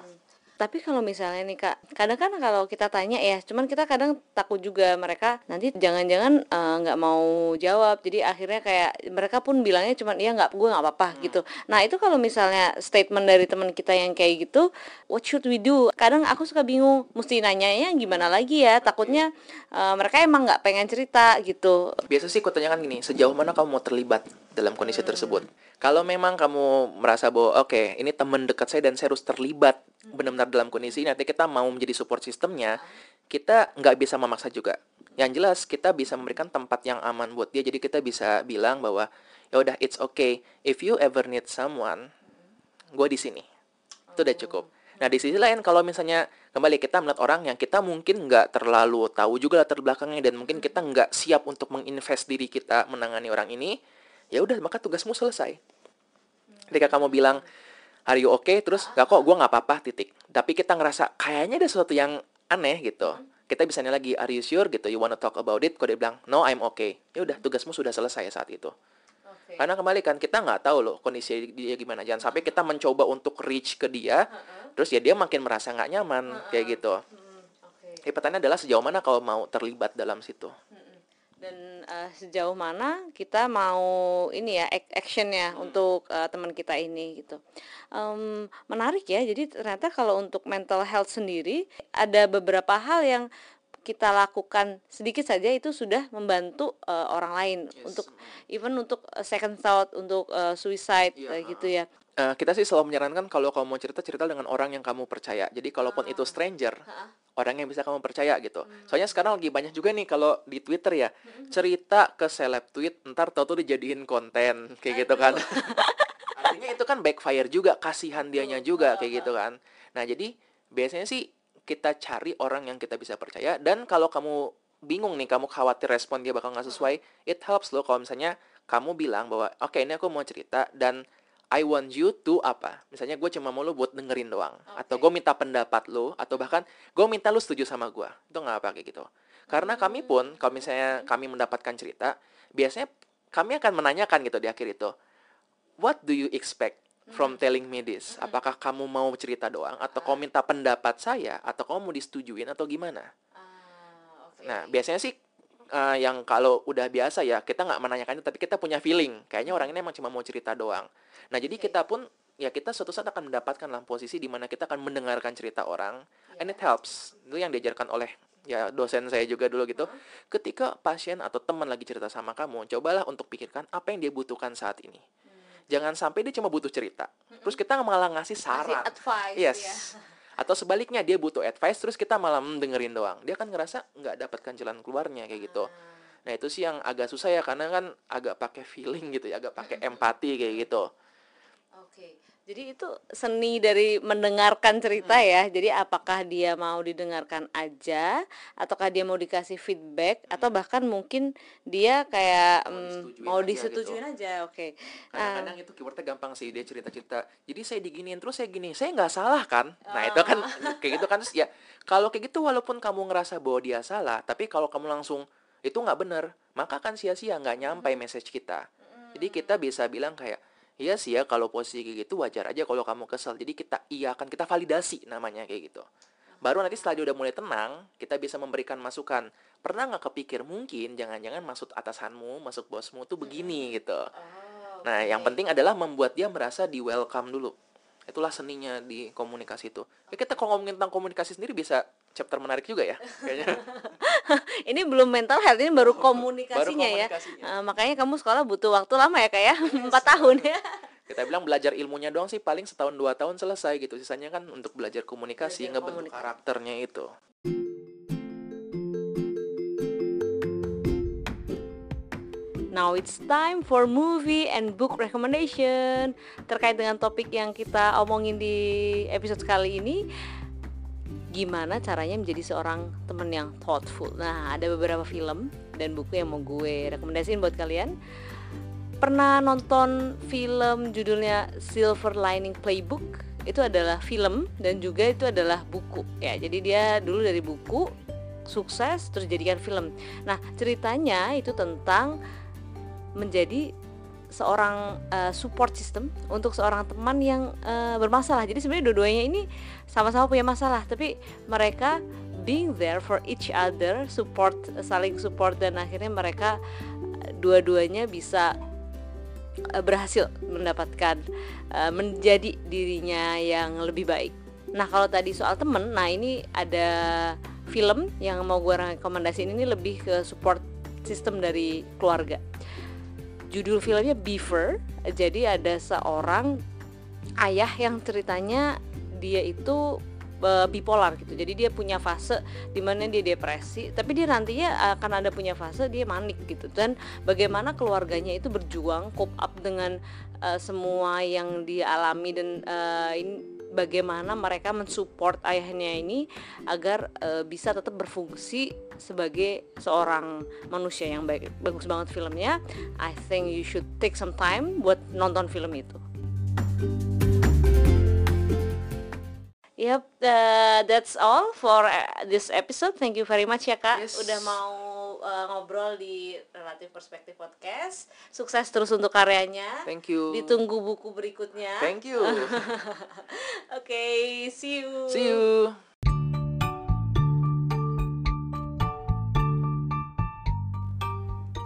Tapi 0.62 0.78
kalau 0.78 1.02
misalnya 1.02 1.42
nih 1.42 1.58
kak, 1.58 1.98
kadang 1.98 2.22
kan 2.22 2.30
kalau 2.38 2.70
kita 2.70 2.86
tanya 2.86 3.18
ya, 3.18 3.42
cuman 3.42 3.66
kita 3.66 3.90
kadang 3.90 4.22
takut 4.38 4.62
juga 4.62 4.94
mereka 4.94 5.42
nanti 5.50 5.74
jangan-jangan 5.74 6.46
eh, 6.46 6.76
nggak 6.86 6.98
mau 7.02 7.58
jawab, 7.58 7.98
jadi 8.06 8.30
akhirnya 8.30 8.62
kayak 8.62 9.10
mereka 9.10 9.42
pun 9.42 9.66
bilangnya 9.66 9.98
cuman 9.98 10.22
iya 10.22 10.38
nggak, 10.38 10.54
gue 10.54 10.68
nggak 10.70 10.84
apa-apa 10.86 11.18
gitu. 11.26 11.42
Nah 11.66 11.82
itu 11.82 11.98
kalau 11.98 12.22
misalnya 12.22 12.78
statement 12.78 13.26
dari 13.26 13.50
teman 13.50 13.74
kita 13.74 13.90
yang 13.98 14.14
kayak 14.14 14.46
gitu, 14.46 14.70
what 15.10 15.26
should 15.26 15.42
we 15.50 15.58
do? 15.58 15.90
Kadang 15.98 16.30
aku 16.30 16.46
suka 16.46 16.62
bingung, 16.62 17.10
mesti 17.18 17.42
nanyanya 17.42 17.90
gimana 17.98 18.30
lagi 18.30 18.62
ya? 18.62 18.78
Takutnya 18.78 19.34
eh, 19.74 19.94
mereka 19.98 20.22
emang 20.22 20.46
nggak 20.46 20.62
pengen 20.62 20.86
cerita 20.86 21.42
gitu. 21.42 21.90
Biasa 22.06 22.30
sih 22.30 22.38
aku 22.38 22.54
tanyakan 22.54 22.86
gini, 22.86 23.02
sejauh 23.02 23.34
mana 23.34 23.58
kamu 23.58 23.66
mau 23.66 23.82
terlibat 23.82 24.30
dalam 24.54 24.78
kondisi 24.78 25.02
tersebut? 25.02 25.42
Kalau 25.82 26.06
memang 26.06 26.38
kamu 26.38 26.94
merasa 27.02 27.34
bahwa 27.34 27.58
oke, 27.66 27.98
ini 27.98 28.14
teman 28.14 28.46
dekat 28.46 28.70
saya 28.70 28.86
dan 28.86 28.94
saya 28.94 29.10
harus 29.10 29.26
terlibat 29.26 29.82
benar-benar 30.14 30.46
dalam 30.46 30.70
kondisi 30.70 31.02
ini, 31.02 31.10
nanti 31.10 31.26
kita 31.26 31.50
mau 31.50 31.66
menjadi 31.74 31.98
support 31.98 32.22
sistemnya, 32.22 32.78
kita 33.26 33.74
nggak 33.74 33.98
bisa 33.98 34.14
memaksa 34.22 34.54
juga. 34.54 34.78
Yang 35.18 35.42
jelas 35.42 35.60
kita 35.66 35.90
bisa 35.98 36.14
memberikan 36.14 36.54
tempat 36.54 36.86
yang 36.86 37.02
aman 37.02 37.34
buat 37.34 37.50
dia, 37.50 37.66
jadi 37.66 37.82
kita 37.82 37.98
bisa 38.06 38.46
bilang 38.46 38.78
bahwa 38.86 39.10
ya 39.50 39.58
udah 39.58 39.76
it's 39.82 39.98
okay 39.98 40.46
if 40.62 40.86
you 40.86 41.02
ever 41.02 41.26
need 41.26 41.50
someone, 41.50 42.14
gue 42.94 43.08
di 43.10 43.18
sini. 43.18 43.42
Itu 44.14 44.22
udah 44.22 44.38
cukup. 44.38 44.70
Nah 45.02 45.10
di 45.10 45.18
sisi 45.18 45.34
lain 45.34 45.66
kalau 45.66 45.82
misalnya 45.82 46.30
kembali 46.54 46.78
kita 46.78 47.02
melihat 47.02 47.26
orang 47.26 47.50
yang 47.50 47.58
kita 47.58 47.82
mungkin 47.82 48.30
nggak 48.30 48.54
terlalu 48.54 49.10
tahu 49.10 49.42
juga 49.42 49.66
latar 49.66 49.82
belakangnya 49.82 50.30
dan 50.30 50.38
mungkin 50.38 50.62
kita 50.62 50.78
nggak 50.78 51.10
siap 51.10 51.50
untuk 51.50 51.74
menginvest 51.74 52.30
diri 52.30 52.46
kita 52.46 52.86
menangani 52.86 53.34
orang 53.34 53.50
ini, 53.50 53.82
ya 54.30 54.46
udah 54.46 54.62
maka 54.62 54.78
tugasmu 54.78 55.18
selesai. 55.18 55.71
Ketika 56.72 56.88
kamu 56.88 57.12
bilang 57.12 57.44
are 58.08 58.16
you 58.16 58.32
okay 58.32 58.64
terus 58.64 58.88
nggak 58.96 59.12
kok 59.12 59.22
gue 59.28 59.36
nggak 59.36 59.52
apa-apa 59.52 59.84
titik. 59.84 60.16
Tapi 60.32 60.56
kita 60.56 60.80
ngerasa 60.80 61.20
kayaknya 61.20 61.60
ada 61.60 61.68
sesuatu 61.68 61.92
yang 61.92 62.24
aneh 62.48 62.80
gitu. 62.80 63.12
Kita 63.52 63.68
bisa 63.68 63.84
nanya 63.84 64.00
lagi 64.00 64.16
are 64.16 64.32
you 64.32 64.40
sure 64.40 64.72
gitu 64.72 64.88
you 64.88 64.96
wanna 64.96 65.20
talk 65.20 65.36
about 65.36 65.60
it? 65.68 65.76
Kalau 65.76 65.92
dia 65.92 66.00
bilang 66.00 66.16
no 66.32 66.48
I'm 66.48 66.64
okay, 66.64 66.96
ya 67.12 67.28
udah 67.28 67.36
tugasmu 67.44 67.76
sudah 67.76 67.92
selesai 67.92 68.32
saat 68.32 68.48
itu. 68.48 68.72
Karena 69.60 69.76
kembali 69.76 70.00
kan 70.00 70.16
kita 70.16 70.40
nggak 70.40 70.64
tahu 70.64 70.80
loh 70.80 70.96
kondisi 71.04 71.52
dia 71.52 71.76
gimana. 71.76 72.08
Jangan 72.08 72.32
sampai 72.32 72.40
kita 72.40 72.64
mencoba 72.64 73.04
untuk 73.04 73.36
reach 73.44 73.76
ke 73.76 73.92
dia, 73.92 74.24
terus 74.72 74.88
ya 74.96 75.04
dia 75.04 75.12
makin 75.12 75.44
merasa 75.44 75.76
nggak 75.76 75.90
nyaman 75.92 76.32
kayak 76.48 76.80
gitu. 76.80 77.04
Jadi 78.02 78.12
pertanyaannya 78.16 78.42
adalah 78.48 78.58
sejauh 78.58 78.82
mana 78.82 79.04
kau 79.04 79.20
mau 79.20 79.46
terlibat 79.52 79.92
dalam 79.94 80.24
situ. 80.24 80.48
Dan 81.42 81.58
eh, 81.90 82.10
sejauh 82.14 82.54
mana 82.54 83.02
kita 83.18 83.50
mau 83.50 83.82
ini 84.30 84.62
ya 84.62 84.70
ac- 84.70 84.94
actionnya 84.94 85.58
untuk 85.58 86.06
eh, 86.14 86.30
teman 86.30 86.54
kita 86.54 86.78
ini 86.78 87.26
gitu. 87.26 87.42
Em, 87.90 88.46
menarik 88.70 89.04
ya. 89.10 89.26
Jadi 89.26 89.50
ternyata 89.50 89.90
kalau 89.90 90.22
untuk 90.22 90.46
mental 90.46 90.86
health 90.86 91.10
sendiri 91.10 91.66
ada 91.92 92.30
beberapa 92.30 92.78
hal 92.78 93.02
yang 93.02 93.24
kita 93.82 94.14
lakukan 94.14 94.78
sedikit 94.94 95.26
saja 95.26 95.50
itu 95.50 95.74
sudah 95.74 96.06
membantu 96.14 96.78
eh, 96.86 97.08
orang 97.10 97.34
lain 97.34 97.60
untuk 97.82 98.14
even 98.46 98.78
untuk 98.78 99.02
second 99.26 99.58
thought 99.58 99.90
untuk 99.98 100.30
eh, 100.30 100.54
suicide 100.54 101.18
Iya, 101.18 101.30
eh, 101.34 101.42
gitu 101.50 101.68
ya. 101.68 101.86
Kita 102.22 102.54
sih 102.54 102.62
selalu 102.62 102.94
menyarankan 102.94 103.26
kalau 103.34 103.50
kamu 103.50 103.66
mau 103.66 103.82
cerita 103.82 104.06
cerita 104.06 104.30
dengan 104.30 104.46
orang 104.46 104.78
yang 104.78 104.86
kamu 104.86 105.10
percaya. 105.10 105.50
Jadi 105.50 105.74
kalaupun 105.74 106.06
itu 106.06 106.22
stranger, 106.22 106.78
orang 107.40 107.64
yang 107.64 107.70
bisa 107.72 107.86
kamu 107.86 108.04
percaya 108.04 108.36
gitu. 108.44 108.68
Soalnya 108.88 109.08
sekarang 109.08 109.40
lagi 109.40 109.48
banyak 109.48 109.72
juga 109.72 109.96
nih 109.96 110.04
kalau 110.04 110.40
di 110.44 110.60
Twitter 110.60 111.08
ya 111.08 111.10
cerita 111.48 112.12
ke 112.16 112.28
seleb 112.28 112.68
tweet, 112.76 113.04
ntar 113.08 113.32
tau 113.32 113.48
tuh 113.48 113.64
dijadiin 113.64 114.04
konten 114.04 114.76
kayak 114.84 115.08
gitu 115.08 115.16
kan. 115.16 115.36
Artinya 116.44 116.70
itu 116.76 116.84
kan 116.84 117.00
backfire 117.00 117.48
juga, 117.48 117.80
kasihan 117.80 118.28
dianya 118.28 118.60
juga 118.60 119.00
kayak 119.00 119.24
gitu 119.24 119.32
kan. 119.32 119.56
Nah 119.96 120.04
jadi 120.04 120.36
biasanya 120.72 121.08
sih 121.08 121.32
kita 121.64 121.96
cari 121.96 122.36
orang 122.42 122.68
yang 122.68 122.78
kita 122.82 123.00
bisa 123.00 123.16
percaya 123.16 123.56
dan 123.62 123.88
kalau 123.88 124.12
kamu 124.12 124.52
bingung 124.82 125.14
nih, 125.14 125.30
kamu 125.30 125.46
khawatir 125.46 125.88
respon 125.88 126.26
dia 126.26 126.34
bakal 126.34 126.50
nggak 126.50 126.66
sesuai, 126.66 126.98
it 127.30 127.40
helps 127.46 127.70
loh 127.70 127.86
kalau 127.86 128.02
misalnya 128.02 128.36
kamu 128.66 128.98
bilang 128.98 129.30
bahwa 129.30 129.54
oke 129.62 129.78
ini 129.78 129.94
aku 129.94 130.10
mau 130.10 130.26
cerita 130.26 130.66
dan 130.74 131.06
I 131.52 131.68
want 131.68 131.92
you 131.92 132.16
to 132.24 132.40
apa? 132.48 132.80
Misalnya 132.88 133.20
gue 133.20 133.28
cuma 133.28 133.52
mau 133.52 133.60
lo 133.60 133.76
buat 133.76 133.92
dengerin 133.92 134.32
doang, 134.32 134.56
atau 134.80 134.96
gue 134.96 135.12
minta 135.12 135.36
pendapat 135.36 135.92
lo, 135.92 136.16
atau 136.16 136.40
bahkan 136.40 136.64
gue 136.96 137.06
minta 137.12 137.28
lo 137.28 137.44
setuju 137.44 137.68
sama 137.68 137.92
gue, 137.92 138.08
itu 138.08 138.40
nggak 138.40 138.58
apa 138.64 138.70
kayak 138.72 138.88
gitu. 138.88 139.04
Karena 139.52 139.76
kami 139.76 140.00
pun, 140.00 140.40
kalau 140.40 140.56
misalnya 140.56 141.04
kami 141.04 141.28
mendapatkan 141.28 141.76
cerita, 141.76 142.16
biasanya 142.56 142.88
kami 143.28 143.60
akan 143.60 143.72
menanyakan 143.84 144.24
gitu 144.24 144.40
di 144.40 144.48
akhir 144.48 144.80
itu, 144.80 144.90
what 145.76 146.00
do 146.08 146.16
you 146.16 146.32
expect 146.32 146.80
from 147.12 147.36
telling 147.36 147.68
me 147.68 147.84
this? 147.84 148.16
Apakah 148.24 148.56
kamu 148.56 148.88
mau 148.88 149.12
cerita 149.20 149.52
doang, 149.52 149.76
atau 149.76 150.00
kamu 150.00 150.32
minta 150.32 150.40
pendapat 150.40 151.04
saya, 151.04 151.44
atau 151.44 151.68
kamu 151.68 151.80
mau 151.84 151.92
disetujuin 151.92 152.48
atau 152.48 152.64
gimana? 152.64 153.04
Nah, 154.48 154.72
biasanya 154.72 155.04
sih 155.04 155.12
eh, 155.72 155.98
yang 156.04 156.22
kalau 156.28 156.62
udah 156.68 156.92
biasa 156.92 157.24
ya 157.24 157.40
kita 157.42 157.64
nggak 157.64 157.82
menanyakan 157.82 158.20
itu, 158.20 158.26
tapi 158.28 158.38
kita 158.38 158.60
punya 158.60 158.78
feeling. 158.84 159.24
Kayaknya 159.32 159.56
orang 159.56 159.72
ini 159.72 159.80
emang 159.80 159.96
cuma 159.96 160.12
mau 160.12 160.22
cerita 160.22 160.52
doang. 160.52 160.86
Nah, 161.32 161.40
jadi 161.40 161.56
kita 161.56 161.88
pun 161.88 162.04
ya 162.36 162.52
kita 162.52 162.76
suatu 162.76 162.92
saat 162.92 163.08
akan 163.08 163.32
mendapatkan 163.32 163.66
dalam 163.70 163.88
posisi 163.88 164.20
di 164.20 164.28
mana 164.28 164.46
kita 164.52 164.68
akan 164.68 164.80
mendengarkan 164.84 165.32
cerita 165.34 165.66
orang, 165.66 166.04
and 166.38 166.52
it 166.52 166.60
helps. 166.60 167.16
Itu 167.24 167.40
yang 167.40 167.50
diajarkan 167.50 167.88
oleh 167.88 168.12
ya 168.44 168.74
dosen 168.74 169.08
saya 169.08 169.24
juga 169.24 169.48
dulu 169.48 169.64
gitu. 169.70 169.86
Ketika 170.28 170.76
pasien 170.82 171.22
atau 171.22 171.38
teman 171.40 171.70
lagi 171.70 171.86
cerita 171.86 172.10
sama 172.10 172.34
kamu, 172.34 172.68
cobalah 172.68 173.06
untuk 173.08 173.30
pikirkan 173.30 173.70
apa 173.72 173.94
yang 173.94 174.04
dia 174.04 174.12
butuhkan 174.12 174.54
saat 174.58 174.82
ini. 174.84 175.00
Jangan 175.72 175.96
sampai 175.96 176.28
dia 176.28 176.36
cuma 176.36 176.52
butuh 176.52 176.68
cerita. 176.68 177.08
Terus 177.42 177.56
kita 177.56 177.80
malah 177.80 178.12
ngasih 178.12 178.36
saran. 178.36 178.84
advice 178.84 179.38
Yes. 179.40 179.60
ya. 179.64 179.76
Atau 180.42 180.58
sebaliknya 180.58 181.06
dia 181.06 181.22
butuh 181.22 181.46
advice 181.46 181.78
terus 181.78 181.94
kita 181.94 182.18
malah 182.18 182.42
dengerin 182.42 182.98
doang. 182.98 183.22
Dia 183.22 183.38
kan 183.38 183.46
ngerasa 183.46 183.94
nggak 183.94 184.16
dapatkan 184.26 184.54
jalan 184.58 184.82
keluarnya 184.82 185.30
kayak 185.30 185.54
gitu. 185.54 185.70
Nah 186.26 186.32
itu 186.34 186.50
sih 186.50 186.66
yang 186.66 186.82
agak 186.82 187.06
susah 187.14 187.30
ya 187.30 187.42
karena 187.46 187.70
kan 187.70 187.86
agak 188.10 188.42
pakai 188.42 188.66
feeling 188.66 189.14
gitu 189.14 189.30
ya, 189.30 189.38
agak 189.38 189.54
pakai 189.54 189.78
empati 189.86 190.42
kayak 190.42 190.66
gitu. 190.66 190.90
Jadi 192.52 192.76
itu 192.76 192.90
seni 193.16 193.64
dari 193.64 193.96
mendengarkan 194.04 194.84
cerita 194.84 195.16
Hmm. 195.16 195.24
ya. 195.24 195.42
Jadi 195.48 195.72
apakah 195.72 196.28
dia 196.28 196.60
mau 196.60 196.84
didengarkan 196.84 197.48
aja, 197.56 198.28
ataukah 198.60 198.92
dia 198.92 199.08
mau 199.08 199.16
dikasih 199.16 199.56
feedback, 199.56 200.28
atau 200.28 200.52
bahkan 200.52 200.84
mungkin 200.84 201.32
dia 201.64 202.04
kayak 202.12 202.68
Hmm. 202.68 202.76
Mau 202.76 202.84
mm, 202.84 202.92
disetujuin 202.92 203.24
mau 203.24 203.40
aja 203.40 203.48
disetujuin 203.48 204.04
aja. 204.04 204.32
Oke. 204.44 204.76
Nah, 205.16 205.40
Kadang-kadang 205.40 205.58
itu 205.64 205.72
keywordnya 205.72 206.04
gampang 206.12 206.36
sih 206.36 206.52
dia 206.52 206.68
cerita-cerita. 206.68 207.24
Jadi 207.48 207.62
saya 207.64 207.80
diginiin 207.80 208.20
terus 208.20 208.36
saya 208.36 208.52
gini, 208.52 208.76
saya 208.76 208.92
nggak 209.00 209.12
salah 209.16 209.48
kan? 209.48 209.72
Nah 209.88 210.04
itu 210.12 210.20
kan 210.20 210.38
kayak 210.84 210.92
gitu 211.00 211.08
kan 211.08 211.24
Terus 211.24 211.32
ya 211.32 211.48
kalau 211.88 212.12
kayak 212.12 212.28
gitu 212.28 212.44
walaupun 212.44 212.84
kamu 212.84 213.08
ngerasa 213.16 213.40
bahwa 213.40 213.64
dia 213.64 213.80
salah, 213.80 214.20
tapi 214.28 214.52
kalau 214.52 214.68
kamu 214.68 214.92
langsung 214.92 215.24
itu 215.64 215.80
nggak 215.80 216.00
benar, 216.04 216.36
maka 216.52 216.84
kan 216.84 217.00
sia-sia 217.00 217.40
nggak 217.40 217.64
nyampai 217.64 217.96
message 217.96 218.28
kita. 218.28 218.68
Jadi 219.16 219.32
kita 219.32 219.56
bisa 219.56 219.88
bilang 219.88 220.20
kayak 220.20 220.51
Iya 220.82 220.98
sih 220.98 221.14
ya 221.14 221.30
kalau 221.30 221.54
posisi 221.54 221.86
kayak 221.86 222.10
gitu 222.10 222.26
wajar 222.26 222.50
aja 222.50 222.66
kalau 222.66 222.82
kamu 222.82 223.06
kesel. 223.06 223.38
Jadi 223.38 223.54
kita 223.54 223.86
iya 223.94 224.18
kan 224.18 224.26
kita 224.26 224.50
validasi 224.50 225.06
namanya 225.06 225.46
kayak 225.46 225.70
gitu. 225.70 225.86
Baru 226.42 226.58
nanti 226.66 226.74
setelah 226.74 226.98
dia 226.98 227.06
udah 227.06 227.18
mulai 227.22 227.30
tenang, 227.30 227.86
kita 228.02 228.18
bisa 228.18 228.42
memberikan 228.42 228.82
masukan. 228.82 229.30
Pernah 229.62 229.94
nggak 229.94 230.10
kepikir 230.10 230.42
mungkin 230.42 230.98
jangan-jangan 230.98 231.46
maksud 231.46 231.70
atasanmu, 231.78 232.42
masuk 232.42 232.66
bosmu 232.66 233.06
tuh 233.06 233.22
begini 233.22 233.78
gitu. 233.78 233.94
Nah, 234.82 235.06
yang 235.06 235.22
penting 235.22 235.54
adalah 235.54 235.78
membuat 235.78 236.18
dia 236.18 236.26
merasa 236.26 236.66
di 236.66 236.82
welcome 236.82 237.30
dulu. 237.30 237.54
Itulah 238.12 238.28
seninya 238.28 238.84
di 238.84 239.08
komunikasi 239.16 239.72
itu. 239.72 239.88
Ya, 240.12 240.20
kita 240.20 240.36
kalau 240.36 240.60
ngomongin 240.60 240.76
tentang 240.76 240.92
komunikasi 240.92 241.40
sendiri 241.40 241.56
bisa 241.56 241.88
chapter 242.12 242.44
menarik 242.44 242.68
juga 242.68 242.84
ya, 242.84 243.00
kayaknya. 243.24 243.56
ini 244.72 244.84
belum 244.84 245.08
mental 245.08 245.40
health, 245.40 245.64
ini 245.64 245.72
baru 245.72 245.96
komunikasinya 245.96 246.88
ya. 246.92 247.08
komunikasinya. 247.08 247.44
Eh, 247.48 247.62
makanya 247.64 247.94
kamu 248.04 248.20
sekolah 248.20 248.44
butuh 248.44 248.76
waktu 248.76 248.94
lama 249.00 249.16
ya 249.24 249.30
kak 249.32 249.44
ya, 249.48 249.56
empat 249.88 250.04
tahun 250.04 250.44
ya. 250.44 250.60
Kita 251.08 251.24
bilang 251.24 251.48
belajar 251.48 251.72
ilmunya 251.72 252.12
doang 252.12 252.28
sih 252.28 252.44
paling 252.44 252.68
setahun 252.68 252.96
dua 253.00 253.16
tahun 253.16 253.40
selesai 253.40 253.80
gitu. 253.80 253.96
Sisanya 253.96 254.28
kan 254.28 254.44
untuk 254.52 254.76
belajar 254.76 255.08
komunikasi, 255.08 255.72
Belajar 255.72 255.72
ngebentuk 255.80 255.96
komunikasi. 256.12 256.20
karakternya 256.20 256.76
itu. 256.84 257.08
Now 262.82 262.98
it's 262.98 263.22
time 263.30 263.62
for 263.62 263.86
movie 263.86 264.50
and 264.50 264.74
book 264.74 264.98
recommendation. 264.98 266.18
Terkait 266.50 266.74
dengan 266.74 266.98
topik 266.98 267.30
yang 267.30 267.54
kita 267.54 267.94
omongin 268.02 268.42
di 268.42 268.58
episode 269.06 269.46
kali 269.46 269.78
ini 269.78 270.10
Gimana 271.30 271.78
caranya 271.78 272.18
menjadi 272.18 272.42
seorang 272.42 272.90
teman 273.06 273.30
yang 273.30 273.54
thoughtful? 273.62 274.10
Nah 274.18 274.58
ada 274.58 274.66
beberapa 274.66 275.06
film 275.06 275.54
dan 275.78 275.94
buku 275.94 276.26
yang 276.26 276.34
mau 276.34 276.42
gue 276.42 276.90
rekomendasiin 276.98 277.38
buat 277.38 277.54
kalian. 277.54 277.94
Pernah 278.98 279.46
nonton 279.46 280.18
film 280.26 280.90
judulnya 280.90 281.54
Silver 281.62 282.18
Lining 282.18 282.58
Playbook? 282.66 283.22
Itu 283.46 283.62
adalah 283.62 284.02
film 284.02 284.50
dan 284.58 284.82
juga 284.82 285.14
itu 285.14 285.30
adalah 285.30 285.62
buku. 285.70 286.02
Ya 286.18 286.34
jadi 286.34 286.58
dia 286.58 286.84
dulu 286.98 287.22
dari 287.22 287.46
buku 287.46 287.94
sukses 288.42 289.14
terus 289.14 289.30
jadikan 289.30 289.62
film. 289.62 289.94
Nah 290.26 290.42
ceritanya 290.58 291.38
itu 291.38 291.54
tentang 291.54 292.18
menjadi 293.18 293.76
seorang 294.32 294.96
uh, 295.12 295.36
support 295.36 295.76
system 295.76 296.08
untuk 296.32 296.56
seorang 296.56 296.88
teman 296.88 297.20
yang 297.20 297.52
uh, 297.68 298.00
bermasalah. 298.00 298.48
Jadi 298.48 298.64
sebenarnya 298.64 298.86
dua-duanya 298.88 299.24
ini 299.28 299.42
sama-sama 299.86 300.32
punya 300.32 300.48
masalah, 300.48 300.88
tapi 300.88 301.20
mereka 301.52 302.00
being 302.48 302.72
there 302.80 303.04
for 303.04 303.20
each 303.28 303.52
other, 303.52 304.08
support 304.08 304.56
saling 304.82 305.20
support 305.20 305.60
dan 305.60 305.76
akhirnya 305.76 306.10
mereka 306.10 306.58
dua-duanya 307.44 308.08
bisa 308.08 308.56
berhasil 309.84 310.32
mendapatkan 310.40 311.20
uh, 311.76 311.92
menjadi 311.92 312.56
dirinya 312.72 313.36
yang 313.36 313.84
lebih 313.84 314.08
baik. 314.08 314.32
Nah, 314.72 314.88
kalau 314.88 315.12
tadi 315.12 315.36
soal 315.36 315.60
temen, 315.60 315.92
nah 315.92 316.08
ini 316.08 316.40
ada 316.56 316.88
film 317.68 318.08
yang 318.24 318.40
mau 318.48 318.64
gue 318.64 318.96
rekomendasiin 318.96 319.52
ini 319.52 319.68
lebih 319.68 320.00
ke 320.08 320.24
support 320.24 320.64
sistem 321.04 321.44
dari 321.44 321.84
keluarga 322.00 322.40
judul 323.52 323.84
filmnya 323.84 324.16
Beaver. 324.16 324.80
Jadi 325.12 325.46
ada 325.46 325.76
seorang 325.78 326.58
ayah 327.38 327.70
yang 327.78 328.00
ceritanya 328.02 328.80
dia 329.22 329.44
itu 329.44 330.02
uh, 330.42 330.68
bipolar 330.68 331.20
gitu. 331.22 331.38
Jadi 331.38 331.54
dia 331.66 331.70
punya 331.70 332.02
fase 332.02 332.42
di 332.74 332.82
mana 332.82 333.06
dia 333.06 333.22
depresi 333.22 333.94
tapi 333.94 334.18
dia 334.18 334.26
nantinya 334.26 334.98
akan 334.98 335.22
ada 335.22 335.30
punya 335.30 335.54
fase 335.54 335.92
dia 335.92 336.08
manik 336.08 336.40
gitu. 336.50 336.72
Dan 336.72 336.98
bagaimana 337.28 337.78
keluarganya 337.78 338.34
itu 338.34 338.50
berjuang 338.50 339.14
cope 339.14 339.36
up 339.38 339.54
dengan 339.62 340.02
uh, 340.42 340.58
semua 340.58 341.22
yang 341.22 341.68
dia 341.68 341.92
alami 341.92 342.32
dan 342.34 342.50
uh, 342.66 343.14
ini 343.14 343.61
bagaimana 343.72 344.36
mereka 344.36 344.76
mensupport 344.76 345.40
ayahnya 345.48 345.98
ini 345.98 346.28
agar 346.68 347.10
uh, 347.24 347.42
bisa 347.48 347.72
tetap 347.72 347.96
berfungsi 347.96 348.76
sebagai 349.00 349.72
seorang 349.80 350.44
manusia 350.68 351.08
yang 351.10 351.24
baik 351.26 351.50
bagus 351.64 351.88
banget 351.88 352.12
filmnya 352.12 352.60
I 353.00 353.16
think 353.32 353.50
you 353.50 353.64
should 353.64 353.88
take 354.04 354.20
some 354.20 354.36
time 354.36 354.84
buat 354.84 355.00
nonton 355.16 355.48
film 355.48 355.72
itu 355.74 355.98
Yep, 359.82 360.06
uh, 360.22 360.86
that's 360.86 361.18
all 361.18 361.50
for 361.58 361.90
uh, 361.90 362.06
this 362.30 362.54
episode. 362.54 362.94
Thank 363.02 363.18
you 363.18 363.26
very 363.26 363.50
much 363.50 363.66
ya 363.66 363.82
kak, 363.82 364.06
Yes. 364.06 364.14
udah 364.14 364.38
mau 364.46 364.70
uh, 365.22 365.46
ngobrol 365.54 365.96
di 365.96 366.36
Relatif 366.52 366.90
Perspektif 366.92 367.38
Podcast. 367.38 368.10
Sukses 368.34 368.68
terus 368.74 368.90
untuk 368.92 369.14
karyanya. 369.14 369.86
Thank 369.86 370.10
you. 370.10 370.34
Ditunggu 370.36 370.82
buku 370.82 371.14
berikutnya. 371.14 371.78
Thank 371.80 372.10
you. 372.10 372.20
Oke, 373.78 374.04
see 374.52 374.84
you. 374.84 375.08
See 375.08 375.30
you. 375.30 375.72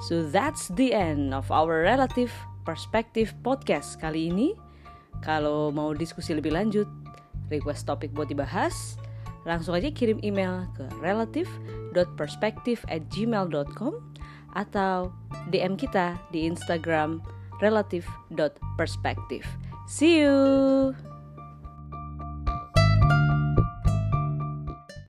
So 0.06 0.22
that's 0.22 0.70
the 0.78 0.94
end 0.94 1.34
of 1.34 1.50
our 1.50 1.82
Relative 1.82 2.30
Perspective 2.62 3.34
podcast 3.42 3.98
kali 3.98 4.30
ini. 4.30 4.54
Kalau 5.26 5.74
mau 5.74 5.98
diskusi 5.98 6.38
lebih 6.38 6.54
lanjut, 6.54 6.86
request 7.50 7.90
topik 7.90 8.14
buat 8.14 8.30
dibahas, 8.30 9.02
langsung 9.50 9.74
aja 9.74 9.90
kirim 9.90 10.22
email 10.22 10.70
ke 10.78 10.86
relative.perspective@gmail.com 11.96 13.94
atau 14.56 15.12
DM 15.52 15.76
kita 15.80 16.20
di 16.32 16.44
Instagram 16.48 17.24
relative.perspective. 17.64 19.48
See 19.88 20.20
you. 20.20 21.15